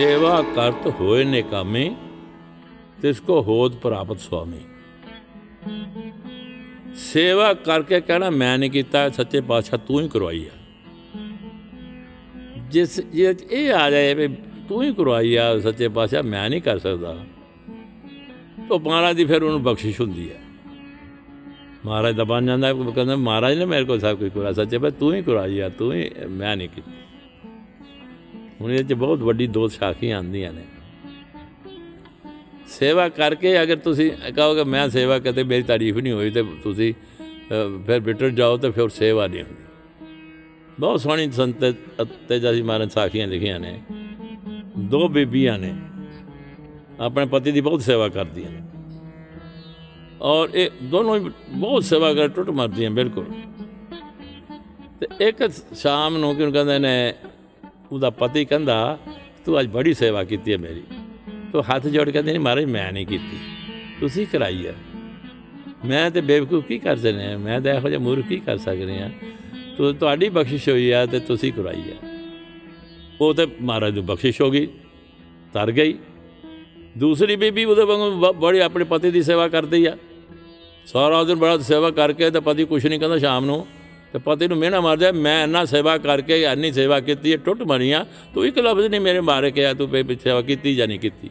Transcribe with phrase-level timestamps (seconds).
[0.00, 1.82] ਸੇਵਾ ਕਰਤ ਹੋਏ ਨੇ ਕਾਮੇ
[3.02, 4.60] ਤਿਸ ਕੋ ਹੋਦ ਪ੍ਰਾਪਤ ਸੁਆਮੀ।
[6.96, 10.56] ਸੇਵਾ ਕਰਕੇ ਕਹਿਣਾ ਮੈਂ ਨਹੀਂ ਕੀਤਾ ਸੱਚੇ ਪਾਤਸ਼ਾਹ ਤੂੰ ਹੀ ਕਰਵਾਈ ਆ।
[12.70, 14.28] ਜਿਸ ਜੇ ਇਹ ਆ ਜਾਏ ਵੀ
[14.68, 17.14] ਤੂੰ ਹੀ ਕਰਵਾਈ ਆ ਸੱਚੇ ਪਾਤਸ਼ਾਹ ਮੈਂ ਨਹੀਂ ਕਰ ਸਕਦਾ।
[18.68, 20.40] ਤਾਂ ਮਹਾਰਾਜ ਦੀ ਫਿਰ ਉਹਨੂੰ ਬਖਸ਼ਿਸ਼ ਹੁੰਦੀ ਹੈ
[21.84, 24.90] ਮਹਾਰਾਜ ਦਾ ਬਣ ਜਾਂਦਾ ਹੈ, ਕਹਿੰਦਾ ਮਹਾਰਾਜ ਨੇ ਮੇਰੇ ਕੋਲ ਸਭ ਕੁਝ ਕਰਾ ਸੱਚੇ ਪਰ
[24.90, 26.90] ਤੂੰ ਹੀ ਕਰਾਈ ਆ ਤੂੰ ਹੀ ਮੈਂ ਨਹੀਂ ਕੀਤੀ।
[28.60, 30.64] ਹੁਣ ਇਹ ਚ ਬਹੁਤ ਵੱਡੀ ਦੋ ਸਾਖੀਆਂ ਆਉਂਦੀਆਂ ਨੇ।
[32.68, 37.82] ਸੇਵਾ ਕਰਕੇ ਅਗਰ ਤੁਸੀਂ ਕਹੋਗੇ ਮੈਂ ਸੇਵਾ ਕਰਦੇ ਮੇਰੀ ਤਾਰੀਫ ਨਹੀਂ ਹੋਈ ਤੇ ਤੁਸੀਂ ਅ,
[37.86, 39.64] ਫਿਰ ਬਿਟਰ ਜਾਓ ਤੇ ਫਿਰ ਸੇਵਾ ਨਹੀਂ ਹੁੰਦੀ।
[40.80, 41.64] ਬਹੁਤ ਸੋਹਣੀ ਸੰਤ
[42.28, 43.80] ਤੇ ਜੀ ਮਹਾਰਾਜ ਸਾਖੀਆਂ ਲਿਖੀਆਂ ਨੇ।
[44.78, 45.74] ਦੋ ਬੀਬੀਆਂ ਨੇ
[47.00, 48.60] ਆਪਣੇ ਪਤੀ ਦੀ ਬਹੁਤ ਸੇਵਾ ਕਰਦੀਆਂ ਨੇ।
[50.22, 53.26] ਔਰ ਇਹ ਦੋਨੋਂ ਹੀ ਬਹੁਤ ਸੇਵਾ ਕਰ ਟੁੱਟ ਮਰਦੀਆਂ ਬਿਲਕੁਲ।
[55.00, 57.14] ਤੇ ਇੱਕ ਸ਼ਾਮ ਨੂੰ ਕਿਉਂ ਕਹਿੰਦੇ ਨੇ
[57.92, 58.98] ਉਹਦਾ ਪਤੀ ਕਹਿੰਦਾ,
[59.44, 60.82] ਤੂੰ ਅੱਜ ਬੜੀ ਸੇਵਾ ਕੀਤੀ ਹੈ ਮੇਰੀ।
[61.52, 63.38] ਤੋ ਹੱਥ ਜੋੜ ਕੇ ਕਹਿੰਦੇ ਨਹੀਂ ਮਹਾਰਾਜ ਮੈਂ ਨਹੀਂ ਕੀਤੀ।
[64.00, 64.74] ਤੁਸੀਂ ਕਰਾਈ ਹੈ।
[65.84, 67.38] ਮੈਂ ਤੇ ਬੇਵਕੂਫ ਕੀ ਕਰ ਸਕਦੇ ਹਾਂ?
[67.38, 69.10] ਮੈਂ ਤਾਂ ਇਹੋ ਜਿਹਾ ਮੂਰਖ ਕੀ ਕਰ ਸਕਦੇ ਹਾਂ?
[69.76, 72.10] ਤੋ, ਤੁਹਾਡੀ ਬਖਸ਼ਿਸ਼ ਹੋਈ ਹੈ ਤੇ ਤੁਸੀਂ ਕਰਾਈ ਹੈ
[73.20, 74.66] ਉਹ ਤੇ ਮਹਾਰਾਜ ਦੀ ਬਖਸ਼ਿਸ਼ ਹੋ ਗਈ,
[75.52, 75.98] ਤਰ ਗਈ।
[76.98, 79.96] ਦੂਸਰੀ ਬੀਬੀ ਉਹਦੇ ਵਾਂਗੂ ਬ- ਬੜੀ ਆਪਣੇ ਪਤੀ ਦੀ ਸੇਵਾ ਕਰਦੀ ਆ।
[80.86, 83.66] ਸਾਰਾ ਦਿਨ ਬੜਾ ਸੇਵਾ ਕਰਕੇ ਤੇ ਪਤੀ ਕੁਛ ਨਹੀਂ ਕਹਿੰਦਾ ਸ਼ਾਮ ਨੂੰ।
[84.13, 88.05] ਤੇ ਪਤੀ ਨੂੰ ਮਿਹਣਾ ਮਾਰਦਾ ਮੈਂ ਇੰਨਾ ਸੇਵਾ ਕਰਕੇ ਇੰਨੀ ਸੇਵਾ ਕੀਤੀ ਹੈ ਟੁੱਟ ਮਰੀਆਂ
[88.33, 91.29] ਤੂੰ ਇੱਕ ਲਫ਼ਜ਼ ਨਹੀਂ ਮੇਰੇ ਮਾਰੇ ਕਿਹਾ ਤੂੰ ਬੇ ਸੇਵਾ ਕੀਤੀ ਜਾਂ ਨਹੀਂ ਕੀਤੀ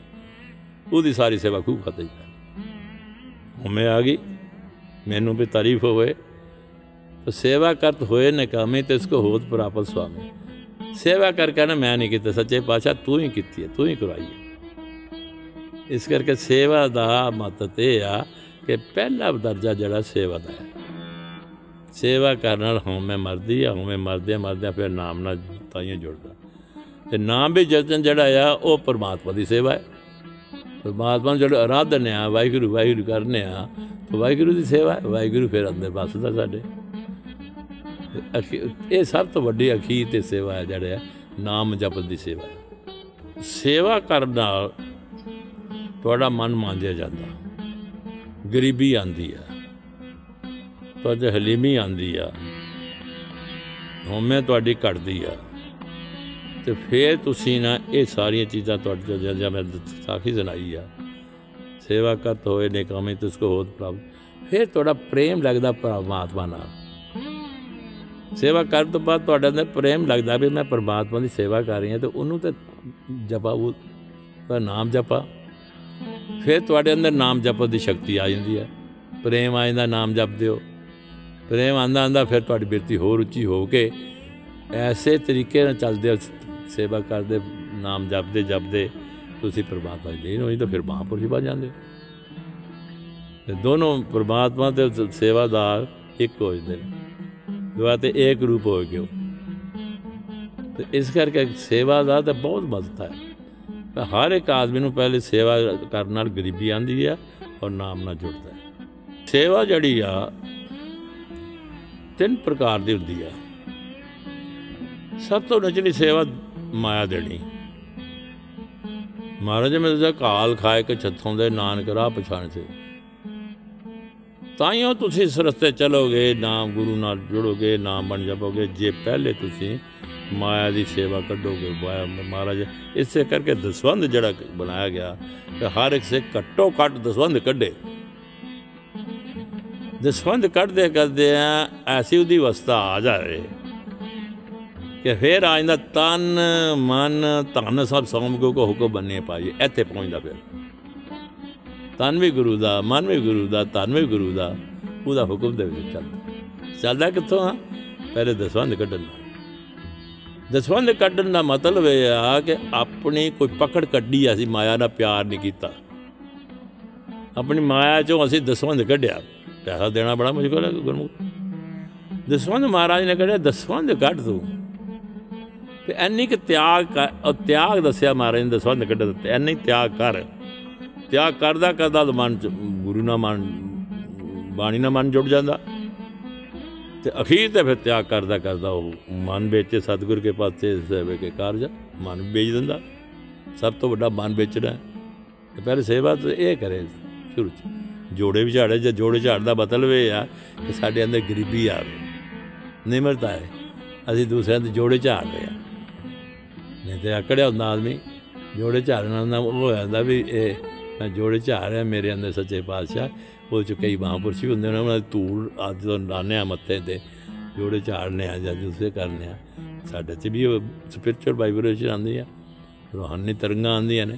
[0.93, 2.25] ਉਹਦੀ ਸਾਰੀ ਸੇਵਾ ਖੂਬ ਖਤਮ ਜਾ
[3.59, 4.19] ਹੁਣ ਮੈਂ ਆ ਗਈ
[5.09, 6.15] ਮੈਨੂੰ ਵੀ ਤਾਰੀਫ ਹੋਵੇ
[7.25, 11.97] तो सेवा करत होए ने कामे तो इसको होत प्राप्त स्वामी सेवा कर कहना मैं
[11.99, 14.43] नहीं ਕੀਤੀ ਸੱਚੇ ਪਾਤਸ਼ਾਹ ਤੂੰ ਹੀ ਕੀਤੀ ਹੈ ਤੂੰ ਹੀ ਕਰਵਾਈ ਹੈ
[15.91, 18.25] ਇਸ ਕਰਕੇ ਸੇਵਾ ਦਾ ਮਹੱਤਵ ਇਹ ਆ
[18.67, 20.78] ਕਿ ਪਹਿਲਾ ਦਰਜਾ ਜਿਹੜਾ ਸੇਵਾ ਦਾ ਹੈ
[22.02, 25.38] ਸੇਵਾ ਕਰਨ ਨਾਲ ਹਉਮੈ ਮਰਦੀ ਆ ਹਉਮੈ ਮਰਦੇ ਮਰਦੇ ਫਿਰ ਨਾਮ ਨਾਲ
[25.74, 26.36] ਤਾਈਆਂ ਜੁੜਦਾ।
[27.12, 29.84] ਤੇ ਨਾਮ ਵੀ ਜਤਨ ਜਿਹੜਾ ਆ ਉਹ ਪਰਮਾਤਮਾ ਦੀ ਸੇਵਾ ਹੈ।
[30.84, 33.70] ਪਰਮਾਤਮਾ ਨੂੰ ਜਿਹੜਾ ਆਰਾਧਨ ਆ ਵਾਹਿਗੁਰੂ ਵਾਹਿਗੁਰੂ ਕਰਨੇ ਆ
[34.10, 36.62] ਤਾਂ ਵਾਹਿਗੁਰੂ ਦੀ ਸੇਵਾ ਹੈ ਵਾਹਿਗੁਰੂ ਫਿਰ ਅੰਦਰ ਵੱਸਦਾ ਸਾਡੇ।
[38.14, 41.02] ਤੇ ਅਖੀ- ਇਹ ਸਭ ਤੋਂ ਵੱਡੀ ਅਖੀਰ ਤੇ ਸੇਵਾ ਹੈ ਜਿਹੜਾ ਹੈ,
[41.40, 42.84] ਨਾਮ ਜਪਤ ਦੀ ਸੇਵਾ ਹੈ।
[43.44, 44.72] ਸੇਵਾ ਕਰਨ ਨਾਲ
[46.04, 47.50] ਤੁਹਾਡਾ ਮਨ ਮਾਂਜਿਆ ਜਾਂਦਾ।
[48.54, 49.49] ਗਰੀਬੀ ਆਂਦੀ ਆ।
[51.04, 52.32] ਤੁਹਾਡੇ ਹਲੀਮੀ ਆਂਦੀ ਆ,
[54.08, 55.36] ਹਉਮੈ ਤੁਹਾਡੀ ਘਟਦੀ ਆ,
[56.66, 59.64] ਤੇ ਫੇਰ ਤੁਸੀਂ ਨਾ ਇਹ ਸਾਰੀਆਂ ਚੀਜ਼ਾਂ ਤੁਹਾਡੇ ਜੋ ਜਾਂ ਮੈਂ
[60.06, 60.88] ਸਾਖੀ ਸੁਣਾਈ ਆ,
[61.88, 66.68] ਸੇਵਾ ਕਰਤ ਹੋਏ ਨੇ ਕਾਮੇ ਤਿਸ ਕੋ ਹੋਤ ਪ੍ਰਾਪਤ ਫਿਰ ਤੁਹਾਡਾ ਪ੍ਰੇਮ ਲੱਗਦਾ ਪਰਮਾਤਮਾ ਨਾਲ।
[68.38, 71.92] ਸੇਵਾ ਕਰਨ ਤੋਂ ਬਾਅਦ ਤੁਹਾਡੇ ਅੰਦਰ ਪ੍ਰੇਮ ਲੱਗਦਾ ਵੀ ਮੈਂ ਪਰਮਾਤਮਾ ਦੀ ਸੇਵਾ ਕਰ ਰਹੀ
[71.92, 72.52] ਹਾਂ ਤੇ ਉਹਨੂੰ ਤੇ
[73.28, 73.74] ਜਪਾ, ਉਹ
[74.50, 75.26] ਦਾ ਨਾਮ ਜਪਾ।
[76.46, 78.68] ਫਿਰ ਤੁਹਾਡੇ ਅੰਦਰ ਨਾਮ ਜਪਣ ਦੀ ਸ਼ਕਤੀ ਆ ਜਾਂਦੀ ਹੈ
[79.24, 80.60] ਪ੍ਰੇਮ ਆ ਜਾਂਦਾ ਨਾਮ ਜਪਦੇ ਹੋ
[81.50, 83.92] ਪ੍ਰੇਮ ਆਂਦਾ ਆਂਦਾ ਫਿਰ ਤੁਹਾਡੀ ਬਿਰਤੀ ਹੋਰ ਉੱਚੀ ਹੋ ਕੇ
[84.74, 86.16] ਐਸੇ ਤਰੀਕੇ ਨਾਲ ਚੱਲਦੇ ਹੋ
[86.70, 87.40] ਸੇਵਾ ਕਰਦੇ,
[87.74, 88.90] ਨਾਮ ਜਪਦੇ ਜਪਦੇ,
[89.42, 91.72] ਤੁਸੀਂ ਪਰਮਾਤਮਾ ਦੀ ਦੇਣ ਹੋਈ ਤਾਂ ਫਿਰ ਮਹਾਂਪੁਰਸ਼ ਬਣ ਜਾਂਦੇ। ਹੋ
[93.48, 95.88] ਤੇ ਦੋਨੋਂ ਪਰਮਾਤਮਾ ਤੇ ਸੇਵਾਦਾਰ
[96.20, 96.92] ਇੱਕ ਹੋ ਜਾਂਦੇ ਨੇ।
[97.78, 99.08] ਦੁਆ ਤੇ ਏਕ ਰੂਪ ਹੋ ਗਿਓ।
[100.78, 103.10] ਤੇ ਇਸ ਕਰਕੇ ਸੇਵਾ ਦਾ ਤਾਂ ਬਹੁਤ ਮਹੱਤਵ ਹੈ।
[103.96, 105.58] ਤਾਂ ਹਰ ਇੱਕ ਆਦਮੀ ਨੂੰ ਪਹਿਲੇ ਸੇਵਾ
[105.92, 107.18] ਕਰਨ ਨਾਲ ਗਰੀਬੀ ਆਂਦੀ ਹੈ
[107.64, 108.88] ਔਰ ਨਾਮ ਨਾਲ ਜੁੜਦਾ ਹੈ।
[109.28, 110.32] ਸੇਵਾ ਜਿਹੜੀ ਆ
[112.20, 113.30] ਤਿੰਨ ਪ੍ਰਕਾਰ ਦੀ ਹੁੰਦੀ ਆ।
[115.20, 116.24] ਸਭ ਤੋਂ ਨਚਲੀ ਸੇਵਾ
[116.74, 117.40] ਮਾਇਆ ਦੇਣੀ।
[119.42, 122.64] ਮਹਾਰਾਜ ਮੈਂ ਦਾ ਕਾਲ ਖਾਏ ਕੇ ਛੱਥੋਂ ਦੇ ਨਾਨਕ ਰਾਹ ਪਛਾਣ ਸੇ
[124.58, 129.78] ਤਾਈਓ ਤੁਸੀਂ ਇਸ ਰਸਤੇ ਚਲੋਗੇ ਨਾਮ ਗੁਰੂ ਨਾਲ ਜੁੜੋਗੇ ਨਾਮ ਬਣ ਜਾਵੋਗੇ। ਜੇ ਪਹਿਲੇ ਤੁਸੀਂ
[130.34, 132.66] ਮਾਇਆ ਦੀ ਸੇਵਾ ਕੱਢੋਗੇ ਮਾਇਆ ਮਹਾਰਾਜ,
[132.96, 135.18] ਇਸੇ ਕਰਕੇ ਦਸਵੰਦ ਜਿਹੜਾ ਬਣਾਇਆ ਗਿਆ
[135.60, 137.72] ਕਿ ਹਰ ਇੱਕ ਸੇ ਘੱਟੋ ਘੱਟ ਦਸਵੰਦ ਕੱਢੇ।
[140.02, 143.42] ਦਸਵੰਦ ਕੱਢਦੇ ਕਰਦੇ ਆ, ਐਸੀ ਉਹਦੀ ਅਵਸਥਾ ਆ ਜਾਵੇ
[145.04, 146.40] ਕਿ ਫੇਰ ਆ ਜਾਂਦਾ, ਤਨ,
[146.78, 150.34] ਮਨ, ਧਨ ਸਭ ਸੌਂਪ ਕੇ ਕੋ ਹੁਕਮ ਬੰਨੇ ਪਾਈਏ, ਇੱਥੇ ਪਹੁੰਚਦਾ ਫਿਰ।
[151.98, 154.56] ਤਨ ਵੀ ਗੁਰੂ ਦਾ, ਮਨ ਵੀ ਗੁਰੂ ਦਾ, ਧਨ ਵੀ ਗੁਰੂ ਦਾ,
[155.08, 156.18] ਉਹਦਾ ਹੁਕਮ ਦੇ ਵਿੱਚ ਚੱਲਦਾ।
[156.82, 157.56] ਚੱਲਦਾ ਕਿੱਥੋਂ ਆ?
[158.14, 159.18] ਪਹਿਲੇ ਦਸਵੰਦ ਕੱਢਣ ਨਾਲ
[160.52, 165.26] ਦਸਵੰਦ ਕੱਢਣ ਦਾ ਮਤਲਬ ਇਹ ਆ ਕਿ ਆਪਣੀ ਕੋਈ ਪਕੜ ਕੱਢੀ ਅਸੀਂ ਮਾਇਆ ਨਾਲ ਪਿਆਰ
[165.26, 165.72] ਨਹੀਂ ਕੀਤਾ।
[167.38, 169.22] ਆਪਣੀ ਮਾਇਆ ਚੋਂ ਅਸੀਂ ਦਸਵੰਦ ਕੱਢਿਆ।
[169.66, 171.12] ਪੈਸਾ ਦੇਣਾ ਬੜਾ ਮੁਸ਼ਕਲ ਹੈ, ਗੁਰਮੁਖ।
[172.30, 174.42] ਦਸਵੰਦ ਮਹਾਰਾਜ ਨੇ ਕੱਢਿਆ ਦਸਵੰਦ ਕੱਢ ਤੂੰ।
[175.88, 179.92] ਤੇ ਐਨੀ ਕਿ ਤਿਆਗ ਕਰ, ਉਹ ਤਿਆਗ ਦੱਸਿਆ ਮਹਾਰਾਜ ਨੇ ਦਸਵੰਦ ਕੱਢ ਦਿੱਤੇ। ਐਨੀ ਤਿਆਗ
[179.92, 180.24] ਕਰ।
[181.12, 183.42] ਤਿਆਗ ਕਰਦਾ ਕਰਦਾ ਤਾਂ ਮਨ ਚ ਗੁਰੂ ਨਾਲ ਮਨ,
[184.56, 185.60] ਬਾਣੀ ਨਾਲ ਮਨ ਜੁੜ ਜਾਂਦਾ।
[187.04, 191.32] ਤੇ ਅਖੀਰ ਤੇ ਫਿਰ ਤਿਆਗ ਕਰਦਾ ਕਰਦਾ ਉਹ ਮਨ ਵਿੱਚ ਸਤਿਗੁਰ ਕੇ ਪਾਸੇ, ਸੇਵੇ ਕੇ
[191.38, 191.66] ਕਾਰਜ,
[192.02, 192.82] ਮਨ ਵੇਚ ਦਿੰਦਾ।
[193.58, 194.80] ਸਭ ਤੋਂ ਵੱਡਾ ਮਨ ਵੇਚਣਾ ਹੈ।
[195.56, 196.88] ਤੇ ਪਹਿਲੇ ਸੇਵਾ ਤੇ ਇਹ ਕਰੇ
[197.36, 197.79] ਸ਼ੁਰੂ ਚ।
[198.14, 200.26] ਜੋੜੇ ਵੀ ਝਾੜੇ, ਜੇ ਜੋੜੇ ਝਾੜਦਾ ਮਤਲਬ ਇਹ ਆ
[200.68, 201.98] ਕਿ ਸਾਡੇ ਅੰਦਰ ਗਰੀਬੀ ਆਵੇ,
[202.88, 203.50] ਨਿਮਰਤਾ ਹੈ
[204.12, 205.52] ਅਸੀਂ ਦੂਸਰਿਆਂ ਦੇ ਜੋੜੇ ਝਾੜ ਰਹੇ ਆ।
[206.86, 208.00] ਨਹੀਂ ਤੇ ਆਕੜਿਆ ਹੁੰਦਾ ਆਦਮੀ?
[208.58, 210.56] ਜੋੜੇ ਝਾੜਨ ਦਾ ਉਹ ਹੋ ਜਾਂਦਾ ਵੀ ਇਹ
[211.00, 213.10] ਮੈਂ ਜੋੜੇ ਝਾੜ ਰਿਹਾ, ਮੇਰੇ ਅੰਦਰ ਸੱਚੇ ਪਾਤਸ਼ਾਹ,
[213.52, 216.80] ਉਹ ਚ ਕਈ ਮਹਾਂਪੁਰਸ਼ ਵੀ ਹੁੰਦੇ ਨੇ, ਉਹਨਾਂ ਦੀ ਧੂੜ ਅੱਜ ਤੋਂ ਲਾਉਂਦੇ ਆ ਮੱਥੇ
[216.80, 217.00] ਤੇ
[217.58, 219.38] ਜੋੜੇ ਝਾੜਨੇ ਆ ਜਾਂ ਦੂਸਰੇ ਕਰਨੇ ਆ।
[219.92, 220.60] ਸਾਡੇ 'ਚ ਵੀ ਉਹ
[220.92, 222.26] ਸਪਿਰਚੁਅਲ ਵਾਈਬ੍ਰੇਸ਼ਨ ਆਉਂਦੀ ਆ,
[222.94, 224.18] ਰੂਹਾਨੀ ਤਰੰਗਾਂ ਆਉਂਦੀਆਂ ਨੇ।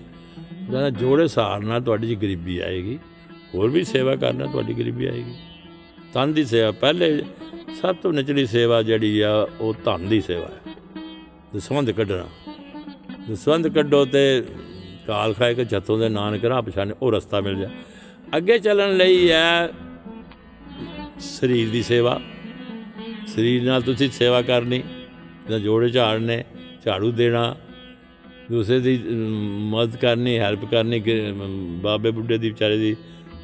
[0.51, 2.97] ਕਹਿੰਦਾ ਜੋੜੇ ਸਹਾਰ ਨਾਲ ਤੁਹਾਡੀ ਜੀ ਗਰੀਬੀ ਆਏਗੀ।
[3.53, 5.35] ਹੋਰ ਵੀ ਸੇਵਾ ਕਰਨਾ ਤੁਹਾਡੀ ਗਰੀਬੀ ਆਏਗੀ।
[6.13, 7.23] ਤਨ ਦੀ ਸੇਵਾ ਪਹਿਲੇ
[7.81, 10.73] ਸਭ ਤੋਂ ਨਿਚਲੀ ਸੇਵਾ ਜਿਹੜੀ ਆ ਉਹ ਧਨ ਦੀ ਸੇਵਾ ਹੈ।
[11.55, 12.27] ਦਸਵੰਦ ਕੱਢਣਾ।
[13.31, 14.43] ਦਸਵੰਦ ਕੱਢੋ ਤੇ
[15.07, 17.69] ਕਾਲ ਖਾਏ ਕੇ ਜੱਤੋਂ ਦੇ ਨਾਨਕ ਰਾਹ ਪਛਾਣੇ ਉਹ ਰਸਤਾ ਮਿਲ ਜਾ।
[18.37, 19.69] ਅੱਗੇ ਚੱਲਣ ਲਈ ਹੈ
[21.19, 22.21] ਸਰੀਰ ਦੀ ਸੇਵਾ।
[23.27, 24.83] ਸਰੀਰ ਨਾਲ ਤੁਸੀਂ ਸੇਵਾ ਕਰਨੀ
[25.49, 26.43] ਜਾਂ ਜੋੜੇ ਝਾੜਨੇ
[26.85, 27.55] ਝਾੜੂ ਦੇਣਾ
[28.51, 32.95] ਦੂਸਰੇ ਦੀ ਅਮ, ਮਦਦ ਕਰਨੀ ਹੈਲਪ ਕਰਨੀ ਕਿ, ਅਮ, ਬਾਬੇ ਬੁੱਢੇ ਦੀ ਵਿਚਾਰੇ ਦੀ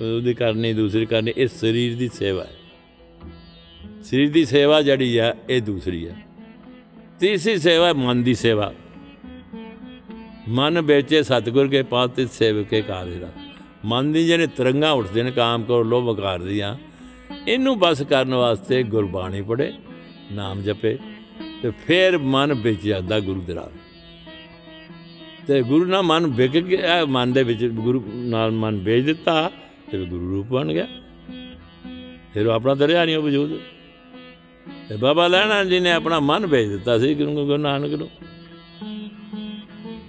[0.02, 2.56] ਉਹਦੀ ਕਰਨੀ, ਦੂਸਰੀ ਕਰਨੀ, ਇਹ ਸਰੀਰ ਦੀ ਸੇਵਾ ਹੈ।
[4.04, 6.16] ਸਰੀਰ ਦੀ ਸੇਵਾ ਜਿਹੜੀ ਹੈ ਇਹ ਦੂਸਰੀ ਹੈ
[7.20, 8.74] ਤੀਸਰੀ ਸੇਵਾ ਹੈ ਮਨ ਦੀ ਸੇਵਾ।
[10.48, 13.32] ਮਨ ਵੇਚੇ ਸਤਿਗੁਰ ਕੇ ਪਾਸ ਤੇ ਸੇਵਕੇ ਕਾਰਿਰਾ
[13.86, 16.76] ਮਨ ਦੀ ਜਿਹੜੇ ਤਰੰਗਾਂ ਉੱਠਦੇ ਨੇ, ਕਾਮ ਕਰੋ, ਲੋਭ ਵਕਾਰ ਦੀਆਂ,
[17.48, 19.74] ਇਹਨੂੰ ਬਸ ਕਰਨ ਵਾਸਤੇ ਗੁਰਬਾਣੀ ਪੜੇ
[20.32, 20.98] ਨਾਮ ਜਪੇ,
[21.62, 23.78] ਤੇ ਫਿਰ ਮਨ ਵਿੱਚ ਜਾਂਦਾ ਗੁਰੂ ਦੇ ਰਾਹ।
[25.48, 29.52] ਤੇ ਗੁਰੂ ਨਾਲ ਮਨ ਵਿਕ ਗਿਆ, ਮਨ ਦੇ ਵਿੱਚ ਗੁਰੂ ਨਾਲ ਮਨ ਵੇਚ ਦਿੱਤਾ
[29.92, 30.88] ਤੇ ਗੁਰੂ ਰੂਪ ਬਣ ਗਿਆ।
[32.34, 33.60] ਫਿਰ ਉਹ ਆਪਣਾ ਦਰਿਆ ਨਹੀਂ ਉਹ ਵਜੂਦ।
[34.90, 38.10] ਤੇ ਬਾਬਾ ਲੈਣਾ ਜੀ ਨੇ ਆਪਣਾ ਮਨ ਵੇਚ ਦਿੱਤਾ ਸੀ ਗੁਰੂ ਗੁਰੂ ਨਾਨਕ ਨੂੰ।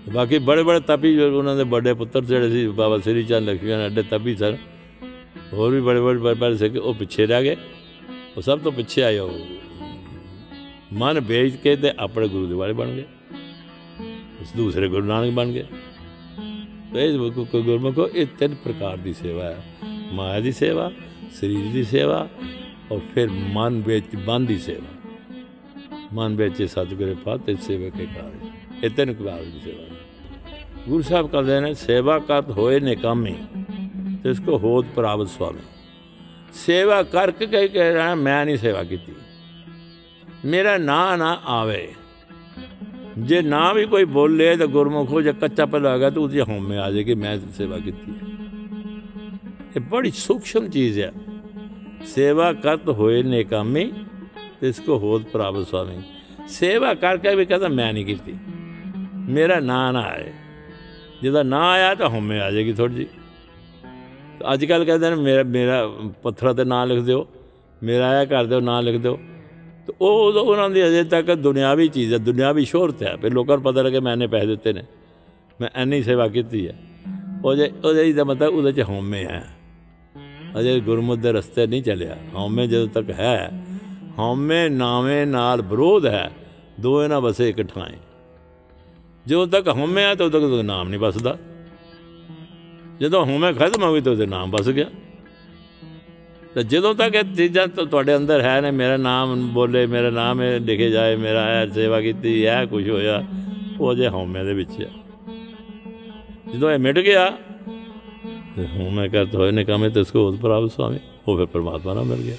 [0.06, 3.48] ਤੇ ਬਾਕੀ ਬੜੇ ਬੜੇ ਤਪੀ ਜੋ ਉਹਨਾਂ ਦੇ ਵੱਡੇ ਪੁੱਤਰ ਜਿਹੜੇ ਸੀ, ਬਾਬਾ ਸ੍ਰੀ ਚੰਦ
[3.48, 4.56] ਲక్ష్ਮੀ ਨਾਲ ਅੱਡੇ ਤਪੀ ਸਨ।
[5.52, 7.56] ਹੋਰ ਵੀ ਬੜੇ ਬੜੇ ਬੜੇ ਸੀ ਉਹ ਪਿੱਛੇ ਰਹਿ ਗਏ।
[8.36, 9.38] ਉਹ ਸਭ ਤੋਂ ਪਿੱਛੇ ਆਏ ਉਹ।
[10.92, 13.04] ਮਨ ਵੇਚ ਕੇ ਤੇ ਆਪਣੇ ਗੁਰੂ ਦੇ ਵਾਲੇ ਬਣ ਗਏ।
[14.40, 15.64] ਉਸ ਦੂਸਰੇ ਗੁਰੂ ਨਾਨਕ ਬਣ ਗਏ।
[16.94, 19.64] ਤੇ ਇਸ ਕੋ ਕੋ ਗੁਰਮੁਖੋ, ਇਹ ਤਿੰਨ ਪ੍ਰਕਾਰ ਦੀ ਸੇਵਾ ਹੈ।
[20.12, 20.92] ਮਾਇਆ ਦੀ ਸੇਵਾ,
[21.32, 22.28] ਸਰੀਰ ਦੀ ਸੇਵਾ
[22.92, 25.16] ਔਰ ਫਿਰ ਮਨ ਵਿੱਚ ਮਨ ਦੀ ਸੇਵਾ।
[26.12, 29.90] ਮਨ ਵਿੱਚ ਸਤਿਗੁਰੇ ਪਾਤੇ ਸੇਵਾ ਕੇ ਕਾਰਜ ਇਹ ਤਿੰਨ ਪ੍ਰਕਾਰ ਦੀ ਸੇਵਾ ਹੈ।
[30.88, 33.36] ਗੁਰੂ ਸਾਹਿਬ ਕਹਿੰਦੇ ਨੇ, ਸੇਵਾ ਕਰਤ ਹੋਏ ਨੇ ਕਾਮੀ
[34.22, 35.60] ਤੇ ਇਸ ਕੋ ਹੋਤ ਪ੍ਰਾਪਤ ਸੁਆਮੀ।
[36.52, 39.12] ਸੇਵਾ ਕਰਕੇ ਕਹੀ ਕਹਿ ਰਹਾ, ਮੈਂ ਨਹੀਂ ਸੇਵਾ ਕੀਤੀ।
[40.44, 41.94] ਮੇਰਾ ਨਾਂ ਨਾ ਆਵੇ।
[43.18, 46.90] ਜੇ ਨਾ ਵੀ ਕੋਈ ਬੋਲੇ ਤਾਂ ਗੁਰਮੁਖੋ ਜੇ ਕੱਚਾ ਪਲਾ ਗਿਆ ਤਾਂ ਉਹਦੀ ਹਉਮੈ ਆ
[46.90, 48.26] ਜਾਏ ਕਿ ਮੈਂ ਸੇਵਾ ਕੀਤੀ ਹੈ।
[49.76, 51.12] ਇਹ ਬੜੀ ਸੂਖਸ਼ਮ ਚੀਜ਼ ਹੈ।
[52.06, 53.92] ਸੇਵਾ ਕਰਤ ਹੋਏ ਨੇਕਾਮੀ
[54.60, 56.02] ਤੇ ਇਸ ਕੋ ਹੋਤ ਪ੍ਰਾਪਤ ਸੁਆਮੀ।
[56.48, 58.34] ਸੇਵਾ ਕਰਕੇ ਵੀ ਕਹਿੰਦਾ, ਮੈਂ ਨਹੀਂ ਕੀਤੀ।
[59.28, 60.32] ਮੇਰਾ ਨਾਂ ਨਾ ਆਏ।
[61.22, 63.06] ਜਿਹਦਾ ਨਾਂ ਆਇਆ ਤਾਂ ਹਉਮੈ ਆ ਜਾਏਗੀ ਥੋੜੀ ਜੀ
[64.52, 65.88] ਅੱਜ ਕੱਲ ਕਹਿੰਦੇ ਨੇ, ਮੇਰਾ ਮੇਰਾ
[66.22, 67.28] ਪੱਥਰਾਂ ਤੇ ਨਾਂ ਲਿਖ ਦਿਓ।
[67.82, 69.20] ਮੇਰਾ ਆਇਆ ਕਰ ਦਿਓ ਨਾਂ ਲਿਖ ਦਿਓ।
[69.88, 73.56] ਤੇ ਉਹ ਉਦੋਂ ਉਹਨਾਂ ਦੀ ਅਜੇ ਤੱਕ ਦੁਨਿਆਵੀ ਚੀਜ਼ ਹੈ, ਦੁਨਿਆਵੀ ਸ਼ੋਹਰਤ ਹੈ। ਫਿਰ ਲੋਕਾਂ
[73.56, 74.82] ਨੂੰ ਪਤਾ ਲੱਗੇ ਮੈਨੇ ਪੈਸੇ ਦਿੱਤੇ ਨੇ।
[75.60, 76.76] ਮੈਂ ਐਨੀ ਸੇਵਾ ਕੀਤੀ ਹੈ।
[77.44, 79.56] ਉਹਦੇ ਉਹਦੇ ਦਾ ਮਤਲਬ ਉਹਦੇ ਚ ਹਉਮੈ ਹੈ।
[80.60, 83.64] ਅਜੇ ਗੁਰਮੁਖ ਦੇ ਰਸਤੇ ਨਹੀਂ ਚੱਲਿਆ। ਹਉਮੈ ਜਦੋਂ ਤੱਕ ਹੈ,
[84.18, 86.30] ਹਉਮੈ ਨਾਵੇਂ ਨਾਲ ਵਿਰੋਧ ਹੈ
[86.80, 87.96] ਦੋ ਇਹਨਾਂ ਵਸੇ ਇੱਕ ਠਾਏ।
[89.26, 91.38] ਜਦੋਂ ਤੱਕ ਹਉਮੈ ਹੈ ਤਾਂ ਉਦੋਂ ਤੱਕ ਨਾਮ ਨਹੀਂ ਬਸਦਾ
[93.00, 94.86] ਜਦੋਂ ਹਉਮੈ ਖਤਮ ਹੋ ਗਈ ਤਾਂ ਉਹਦੇ ਨਾਮ ਬਸ ਗਿਆ।
[96.54, 100.42] ਤਾਂ ਜਦੋਂ ਤੱਕ ਇਹ ਚੀਜ਼ਾਂ ਤੁ- ਤੁਹਾਡੇ ਅੰਦਰ ਹੈ ਨੇ, ਮੇਰਾ ਨਾਮ ਬੋਲੇ, ਮੇਰਾ ਨਾਮ
[100.42, 103.24] ਇਹ ਲਿਖੇ ਜਾਏ, ਮੇਰਾ ਇਹ ਸੇਵਾ ਕੀਤੀ, ਇਹ ਕੁਝ ਹੋਇਆ,
[103.80, 104.90] ਉਹ ਜੇ ਹਉਮੈ ਦੇ ਵਿੱਚ ਹੈ
[106.52, 107.32] ਜਦੋਂ ਇਹ ਮਿਟ ਗਿਆ,
[108.56, 110.98] ਤੇ ਹਉਮੈ ਕਰਤ ਹੋਏ ਨੇ ਕਾਮੇ ਤੇ ਉਸਕੋ ਉਸ ਪ੍ਰਾਪਤ ਸੁਆਮੀ
[111.28, 112.36] ਉਹ ਫਿਰ ਪਰਮਾਤਮਾ ਨਾਲ ਮਿਲ ਗਿਆ।